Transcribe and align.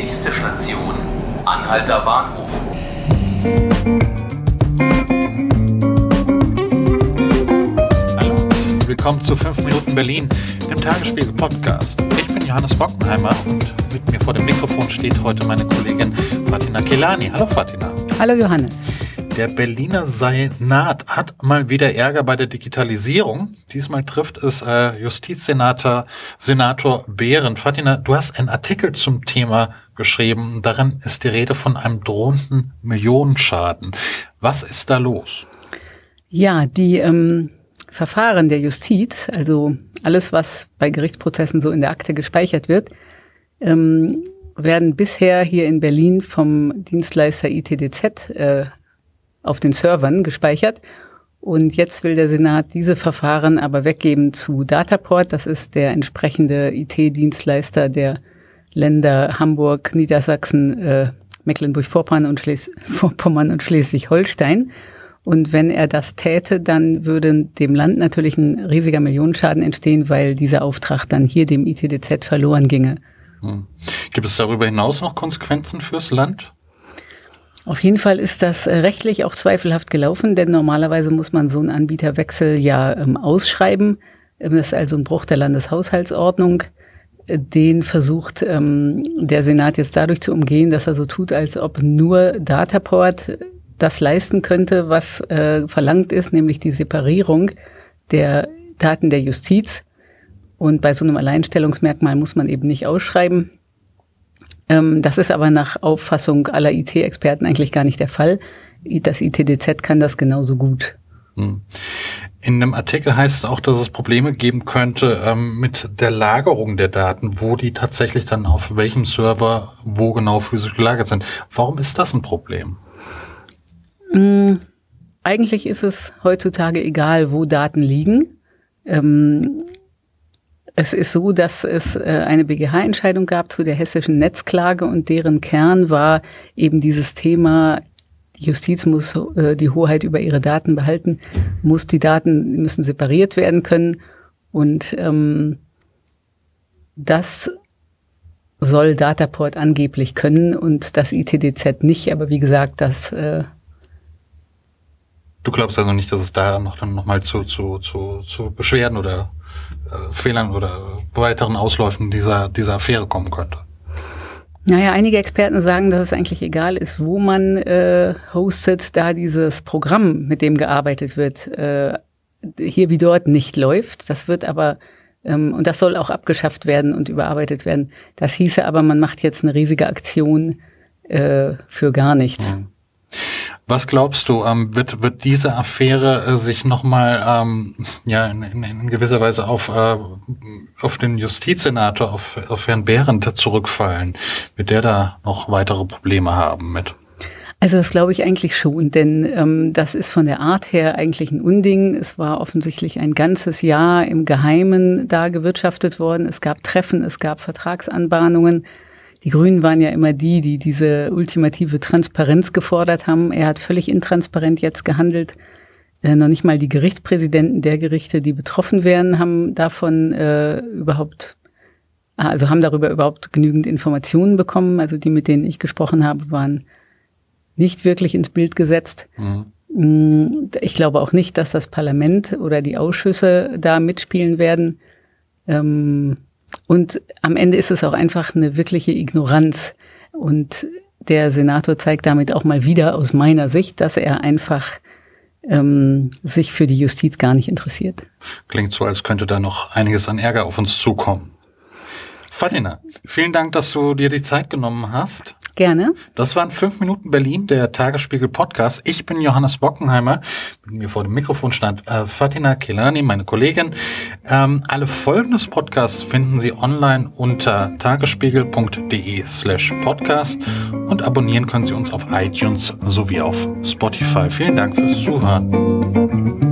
Nächste 0.00 0.32
Station, 0.32 0.94
Anhalter 1.44 2.00
Bahnhof. 2.00 2.48
Hallo, 8.16 8.48
willkommen 8.86 9.20
zu 9.20 9.36
5 9.36 9.58
Minuten 9.58 9.94
Berlin, 9.94 10.26
dem 10.70 10.80
Tagesspiegel 10.80 11.34
Podcast. 11.34 12.02
Ich 12.18 12.26
bin 12.28 12.46
Johannes 12.46 12.74
Bockenheimer 12.76 13.36
und 13.44 13.62
mit 13.92 14.10
mir 14.10 14.18
vor 14.20 14.32
dem 14.32 14.46
Mikrofon 14.46 14.88
steht 14.88 15.22
heute 15.22 15.46
meine 15.46 15.66
Kollegin 15.66 16.14
Fatina 16.48 16.80
Kelani. 16.80 17.30
Hallo 17.30 17.46
Fatina. 17.46 17.92
Hallo 18.18 18.32
Johannes. 18.32 18.82
Der 19.40 19.48
Berliner 19.48 20.04
Senat 20.04 21.06
hat 21.06 21.42
mal 21.42 21.70
wieder 21.70 21.94
Ärger 21.94 22.22
bei 22.24 22.36
der 22.36 22.46
Digitalisierung. 22.46 23.56
Diesmal 23.72 24.04
trifft 24.04 24.36
es 24.36 24.60
äh, 24.60 25.00
Justizsenator 25.00 26.04
Senator 26.36 27.06
Behrendt. 27.08 27.58
Fatina, 27.58 27.96
du 27.96 28.14
hast 28.14 28.38
einen 28.38 28.50
Artikel 28.50 28.92
zum 28.92 29.24
Thema 29.24 29.72
geschrieben. 29.96 30.60
Darin 30.60 30.98
ist 31.06 31.24
die 31.24 31.28
Rede 31.28 31.54
von 31.54 31.78
einem 31.78 32.04
drohenden 32.04 32.74
Millionenschaden. 32.82 33.92
Was 34.40 34.62
ist 34.62 34.90
da 34.90 34.98
los? 34.98 35.46
Ja, 36.28 36.66
die 36.66 36.98
ähm, 36.98 37.48
Verfahren 37.88 38.50
der 38.50 38.60
Justiz, 38.60 39.30
also 39.32 39.74
alles, 40.02 40.34
was 40.34 40.68
bei 40.78 40.90
Gerichtsprozessen 40.90 41.62
so 41.62 41.70
in 41.70 41.80
der 41.80 41.88
Akte 41.88 42.12
gespeichert 42.12 42.68
wird, 42.68 42.90
ähm, 43.62 44.22
werden 44.54 44.96
bisher 44.96 45.42
hier 45.42 45.64
in 45.64 45.80
Berlin 45.80 46.20
vom 46.20 46.84
Dienstleister 46.84 47.48
ITDZ 47.48 48.28
äh, 48.34 48.66
auf 49.42 49.60
den 49.60 49.72
Servern 49.72 50.22
gespeichert. 50.22 50.80
Und 51.40 51.76
jetzt 51.76 52.04
will 52.04 52.14
der 52.14 52.28
Senat 52.28 52.74
diese 52.74 52.96
Verfahren 52.96 53.58
aber 53.58 53.84
weggeben 53.84 54.34
zu 54.34 54.64
Dataport. 54.64 55.32
Das 55.32 55.46
ist 55.46 55.74
der 55.74 55.90
entsprechende 55.90 56.74
IT-Dienstleister 56.74 57.88
der 57.88 58.20
Länder 58.72 59.38
Hamburg, 59.38 59.94
Niedersachsen, 59.94 60.78
äh, 60.78 61.12
Mecklenburg-Vorpommern 61.44 62.26
und, 62.26 62.40
Schles 62.40 62.70
und 63.02 63.62
Schleswig-Holstein. 63.62 64.70
Und 65.22 65.52
wenn 65.52 65.70
er 65.70 65.86
das 65.86 66.16
täte, 66.16 66.60
dann 66.60 67.04
würde 67.04 67.44
dem 67.58 67.74
Land 67.74 67.98
natürlich 67.98 68.38
ein 68.38 68.58
riesiger 68.58 69.00
Millionenschaden 69.00 69.62
entstehen, 69.62 70.08
weil 70.08 70.34
dieser 70.34 70.62
Auftrag 70.62 71.06
dann 71.06 71.26
hier 71.26 71.46
dem 71.46 71.66
ITDZ 71.66 72.24
verloren 72.24 72.68
ginge. 72.68 72.96
Hm. 73.40 73.66
Gibt 74.12 74.26
es 74.26 74.36
darüber 74.36 74.66
hinaus 74.66 75.00
noch 75.00 75.14
Konsequenzen 75.14 75.80
fürs 75.80 76.10
Land? 76.10 76.52
Auf 77.70 77.84
jeden 77.84 77.98
Fall 77.98 78.18
ist 78.18 78.42
das 78.42 78.66
äh, 78.66 78.78
rechtlich 78.78 79.24
auch 79.24 79.36
zweifelhaft 79.36 79.92
gelaufen, 79.92 80.34
denn 80.34 80.50
normalerweise 80.50 81.12
muss 81.12 81.32
man 81.32 81.48
so 81.48 81.60
einen 81.60 81.70
Anbieterwechsel 81.70 82.58
ja 82.58 82.96
ähm, 82.96 83.16
ausschreiben. 83.16 83.98
Ähm, 84.40 84.56
das 84.56 84.72
ist 84.72 84.74
also 84.74 84.96
ein 84.96 85.04
Bruch 85.04 85.24
der 85.24 85.36
Landeshaushaltsordnung. 85.36 86.64
Äh, 87.28 87.38
den 87.38 87.82
versucht 87.82 88.42
ähm, 88.42 89.04
der 89.20 89.44
Senat 89.44 89.78
jetzt 89.78 89.96
dadurch 89.96 90.20
zu 90.20 90.32
umgehen, 90.32 90.70
dass 90.70 90.88
er 90.88 90.94
so 90.94 91.04
tut, 91.04 91.32
als 91.32 91.56
ob 91.56 91.80
nur 91.80 92.40
Dataport 92.40 93.38
das 93.78 94.00
leisten 94.00 94.42
könnte, 94.42 94.88
was 94.88 95.20
äh, 95.30 95.68
verlangt 95.68 96.10
ist, 96.10 96.32
nämlich 96.32 96.58
die 96.58 96.72
Separierung 96.72 97.52
der 98.10 98.48
Daten 98.78 99.10
der 99.10 99.20
Justiz. 99.20 99.84
Und 100.58 100.80
bei 100.80 100.92
so 100.92 101.04
einem 101.04 101.16
Alleinstellungsmerkmal 101.16 102.16
muss 102.16 102.34
man 102.34 102.48
eben 102.48 102.66
nicht 102.66 102.88
ausschreiben. 102.88 103.59
Ähm, 104.70 105.02
das 105.02 105.18
ist 105.18 105.32
aber 105.32 105.50
nach 105.50 105.82
Auffassung 105.82 106.46
aller 106.46 106.70
IT-Experten 106.70 107.44
eigentlich 107.44 107.72
gar 107.72 107.82
nicht 107.82 107.98
der 107.98 108.08
Fall. 108.08 108.38
Das 108.84 109.20
ITDZ 109.20 109.82
kann 109.82 109.98
das 109.98 110.16
genauso 110.16 110.54
gut. 110.54 110.96
Hm. 111.36 111.62
In 112.40 112.62
einem 112.62 112.74
Artikel 112.74 113.16
heißt 113.16 113.38
es 113.38 113.44
auch, 113.44 113.58
dass 113.58 113.78
es 113.80 113.90
Probleme 113.90 114.32
geben 114.32 114.64
könnte 114.64 115.22
ähm, 115.26 115.58
mit 115.58 115.90
der 116.00 116.12
Lagerung 116.12 116.76
der 116.76 116.86
Daten, 116.86 117.40
wo 117.40 117.56
die 117.56 117.72
tatsächlich 117.72 118.26
dann 118.26 118.46
auf 118.46 118.76
welchem 118.76 119.04
Server 119.04 119.74
wo 119.84 120.12
genau 120.12 120.38
physisch 120.38 120.76
gelagert 120.76 121.08
sind. 121.08 121.24
Warum 121.52 121.78
ist 121.78 121.98
das 121.98 122.14
ein 122.14 122.22
Problem? 122.22 122.76
Ähm, 124.14 124.60
eigentlich 125.24 125.66
ist 125.66 125.82
es 125.82 126.12
heutzutage 126.22 126.82
egal, 126.82 127.32
wo 127.32 127.44
Daten 127.44 127.80
liegen. 127.80 128.38
Ähm, 128.84 129.58
es 130.76 130.92
ist 130.92 131.12
so, 131.12 131.32
dass 131.32 131.64
es 131.64 131.96
äh, 131.96 132.24
eine 132.26 132.44
BGH-Entscheidung 132.44 133.26
gab 133.26 133.52
zu 133.52 133.64
der 133.64 133.74
hessischen 133.74 134.18
Netzklage 134.18 134.84
und 134.84 135.08
deren 135.08 135.40
Kern 135.40 135.90
war 135.90 136.22
eben 136.56 136.80
dieses 136.80 137.14
Thema, 137.14 137.82
Justiz 138.36 138.86
muss 138.86 139.16
äh, 139.36 139.56
die 139.56 139.70
Hoheit 139.70 140.04
über 140.04 140.20
ihre 140.20 140.40
Daten 140.40 140.74
behalten, 140.74 141.18
muss 141.62 141.86
die 141.86 141.98
Daten 141.98 142.62
müssen 142.62 142.82
separiert 142.82 143.36
werden 143.36 143.62
können 143.62 144.00
und 144.52 144.94
ähm, 144.98 145.58
das 146.96 147.50
soll 148.60 148.94
Dataport 148.94 149.56
angeblich 149.56 150.14
können 150.14 150.54
und 150.56 150.96
das 150.96 151.12
ITDZ 151.12 151.82
nicht, 151.82 152.12
aber 152.12 152.28
wie 152.28 152.38
gesagt, 152.38 152.80
das 152.80 153.12
äh, 153.12 153.44
Du 155.42 155.50
glaubst 155.52 155.78
also 155.78 155.92
nicht, 155.92 156.12
dass 156.12 156.20
es 156.20 156.32
da 156.34 156.58
noch 156.58 156.76
dann 156.76 156.94
nochmal 156.94 157.22
zu, 157.22 157.44
zu, 157.44 157.78
zu, 157.78 158.22
zu 158.28 158.50
Beschwerden 158.50 158.98
oder 158.98 159.30
Fehlern 160.12 160.50
oder 160.50 161.02
weiteren 161.14 161.56
Ausläufen 161.56 162.10
dieser, 162.10 162.48
dieser 162.48 162.74
Affäre 162.74 163.06
kommen 163.06 163.30
könnte? 163.30 163.58
Naja, 164.64 164.92
einige 164.92 165.16
Experten 165.16 165.60
sagen, 165.60 165.90
dass 165.90 166.00
es 166.00 166.12
eigentlich 166.12 166.42
egal 166.42 166.76
ist, 166.76 167.00
wo 167.00 167.18
man 167.18 167.56
äh, 167.56 168.14
hostet, 168.34 168.94
da 168.96 169.14
dieses 169.14 169.62
Programm, 169.62 170.26
mit 170.26 170.42
dem 170.42 170.56
gearbeitet 170.56 171.16
wird, 171.16 171.48
äh, 171.48 171.98
hier 172.58 172.90
wie 172.90 172.98
dort 172.98 173.26
nicht 173.26 173.56
läuft. 173.56 174.08
Das 174.10 174.28
wird 174.28 174.44
aber, 174.44 174.78
ähm, 175.24 175.54
und 175.54 175.66
das 175.66 175.78
soll 175.78 175.96
auch 175.96 176.10
abgeschafft 176.10 176.66
werden 176.66 176.94
und 176.94 177.08
überarbeitet 177.08 177.64
werden. 177.64 177.90
Das 178.16 178.34
hieße 178.34 178.64
aber, 178.64 178.82
man 178.82 179.00
macht 179.00 179.22
jetzt 179.22 179.42
eine 179.42 179.54
riesige 179.54 179.86
Aktion 179.86 180.60
äh, 181.08 181.54
für 181.66 181.90
gar 181.90 182.14
nichts. 182.14 182.54
Mhm. 182.54 182.68
Was 183.70 183.86
glaubst 183.86 184.28
du, 184.28 184.44
ähm, 184.44 184.74
wird, 184.74 185.00
wird 185.00 185.22
diese 185.22 185.54
Affäre 185.54 186.24
äh, 186.26 186.36
sich 186.36 186.64
nochmal 186.64 187.22
ähm, 187.24 187.76
ja, 188.04 188.26
in, 188.26 188.42
in, 188.42 188.64
in, 188.64 188.90
gewisser 188.90 189.20
Weise 189.20 189.46
auf, 189.46 189.68
äh, 189.68 189.96
auf 190.82 190.98
den 190.98 191.18
Justizsenator, 191.18 192.12
auf, 192.12 192.36
auf 192.48 192.66
Herrn 192.66 192.84
Behrendt 192.84 193.30
zurückfallen? 193.38 194.18
Wird 194.56 194.70
der 194.70 194.82
da 194.82 195.20
noch 195.24 195.48
weitere 195.52 195.84
Probleme 195.84 196.32
haben 196.32 196.72
mit? 196.72 196.96
Also 197.60 197.76
das 197.76 197.90
glaube 197.90 198.10
ich 198.10 198.24
eigentlich 198.24 198.56
schon, 198.56 198.90
denn 198.90 199.24
ähm, 199.24 199.72
das 199.72 199.94
ist 199.94 200.08
von 200.08 200.26
der 200.26 200.40
Art 200.40 200.72
her 200.72 200.96
eigentlich 200.96 201.30
ein 201.30 201.40
Unding. 201.40 201.94
Es 201.94 202.18
war 202.18 202.40
offensichtlich 202.40 202.98
ein 202.98 203.14
ganzes 203.14 203.62
Jahr 203.62 204.04
im 204.04 204.24
Geheimen 204.24 205.06
da 205.06 205.28
gewirtschaftet 205.28 206.00
worden. 206.00 206.26
Es 206.26 206.40
gab 206.40 206.64
Treffen, 206.64 207.04
es 207.04 207.20
gab 207.20 207.40
Vertragsanbahnungen. 207.40 208.64
Die 209.22 209.30
Grünen 209.30 209.62
waren 209.62 209.80
ja 209.80 209.90
immer 209.90 210.12
die, 210.12 210.40
die 210.40 210.58
diese 210.58 211.10
ultimative 211.12 211.78
Transparenz 211.78 212.52
gefordert 212.52 213.06
haben. 213.06 213.32
Er 213.32 213.46
hat 213.46 213.58
völlig 213.58 213.88
intransparent 213.88 214.60
jetzt 214.62 214.84
gehandelt. 214.84 215.34
Äh, 216.02 216.16
noch 216.16 216.28
nicht 216.28 216.44
mal 216.44 216.58
die 216.58 216.68
Gerichtspräsidenten 216.68 217.60
der 217.60 217.76
Gerichte, 217.76 218.22
die 218.22 218.32
betroffen 218.32 218.84
wären, 218.84 219.18
haben 219.18 219.54
davon 219.54 220.12
äh, 220.12 220.60
überhaupt, 220.60 221.36
also 222.16 222.48
haben 222.48 222.62
darüber 222.62 222.90
überhaupt 222.90 223.32
genügend 223.32 223.66
Informationen 223.66 224.36
bekommen. 224.36 224.80
Also 224.80 224.96
die, 224.96 225.10
mit 225.10 225.28
denen 225.28 225.44
ich 225.44 225.58
gesprochen 225.58 226.04
habe, 226.04 226.30
waren 226.30 226.64
nicht 227.56 227.84
wirklich 227.84 228.14
ins 228.14 228.30
Bild 228.30 228.56
gesetzt. 228.56 229.08
Mhm. 229.18 229.46
Mm, 229.68 230.50
ich 230.62 230.74
glaube 230.74 231.00
auch 231.00 231.12
nicht, 231.12 231.36
dass 231.36 231.50
das 231.50 231.66
Parlament 231.66 232.36
oder 232.40 232.62
die 232.62 232.78
Ausschüsse 232.78 233.56
da 233.58 233.80
mitspielen 233.80 234.38
werden. 234.38 234.80
Ähm, 235.46 236.16
und 236.66 237.00
am 237.22 237.36
Ende 237.36 237.56
ist 237.56 237.70
es 237.70 237.84
auch 237.84 237.92
einfach 237.92 238.34
eine 238.34 238.56
wirkliche 238.56 238.92
Ignoranz. 238.92 239.74
Und 240.12 240.66
der 241.00 241.30
Senator 241.30 241.78
zeigt 241.78 242.06
damit 242.06 242.34
auch 242.34 242.44
mal 242.44 242.64
wieder 242.64 242.94
aus 242.94 243.12
meiner 243.12 243.48
Sicht, 243.48 243.80
dass 243.80 243.96
er 243.96 244.22
einfach 244.22 244.78
ähm, 245.42 246.10
sich 246.22 246.52
für 246.52 246.66
die 246.66 246.76
Justiz 246.76 247.18
gar 247.18 247.34
nicht 247.34 247.48
interessiert. 247.48 248.02
Klingt 248.48 248.72
so, 248.72 248.84
als 248.84 249.02
könnte 249.02 249.26
da 249.26 249.40
noch 249.40 249.70
einiges 249.72 250.08
an 250.08 250.18
Ärger 250.18 250.44
auf 250.44 250.58
uns 250.58 250.78
zukommen. 250.78 251.30
Fatina, 252.30 252.80
vielen 253.04 253.32
Dank, 253.32 253.52
dass 253.52 253.72
du 253.72 253.94
dir 253.94 254.08
die 254.08 254.22
Zeit 254.22 254.50
genommen 254.50 254.92
hast. 254.92 255.36
Gerne. 255.54 255.94
Das 256.14 256.36
waren 256.36 256.50
fünf 256.50 256.80
Minuten 256.80 257.10
Berlin, 257.10 257.46
der 257.46 257.72
Tagesspiegel 257.72 258.28
Podcast. 258.28 258.82
Ich 258.84 259.06
bin 259.06 259.20
Johannes 259.20 259.58
Bockenheimer. 259.58 260.20
Mit 260.64 260.74
mir 260.74 260.88
vor 260.88 261.02
dem 261.02 261.12
Mikrofon 261.12 261.52
stand 261.52 261.86
äh, 261.86 262.06
Fatina 262.06 262.54
Kelani, 262.54 263.02
meine 263.02 263.24
Kollegin. 263.24 263.74
Ähm, 264.28 264.62
alle 264.68 264.86
Folgen 264.86 265.32
des 265.32 265.46
Podcasts 265.46 266.02
finden 266.02 266.40
Sie 266.40 266.52
online 266.52 267.10
unter 267.16 267.76
tagesspiegel.de 267.78 269.22
slash 269.26 269.72
podcast 269.82 270.38
und 270.86 271.04
abonnieren 271.04 271.46
können 271.46 271.66
Sie 271.66 271.74
uns 271.74 271.92
auf 271.92 272.06
iTunes 272.10 272.72
sowie 272.80 273.20
auf 273.20 273.36
Spotify. 273.64 274.30
Vielen 274.30 274.56
Dank 274.56 274.74
fürs 274.74 275.02
Zuhören. 275.02 276.49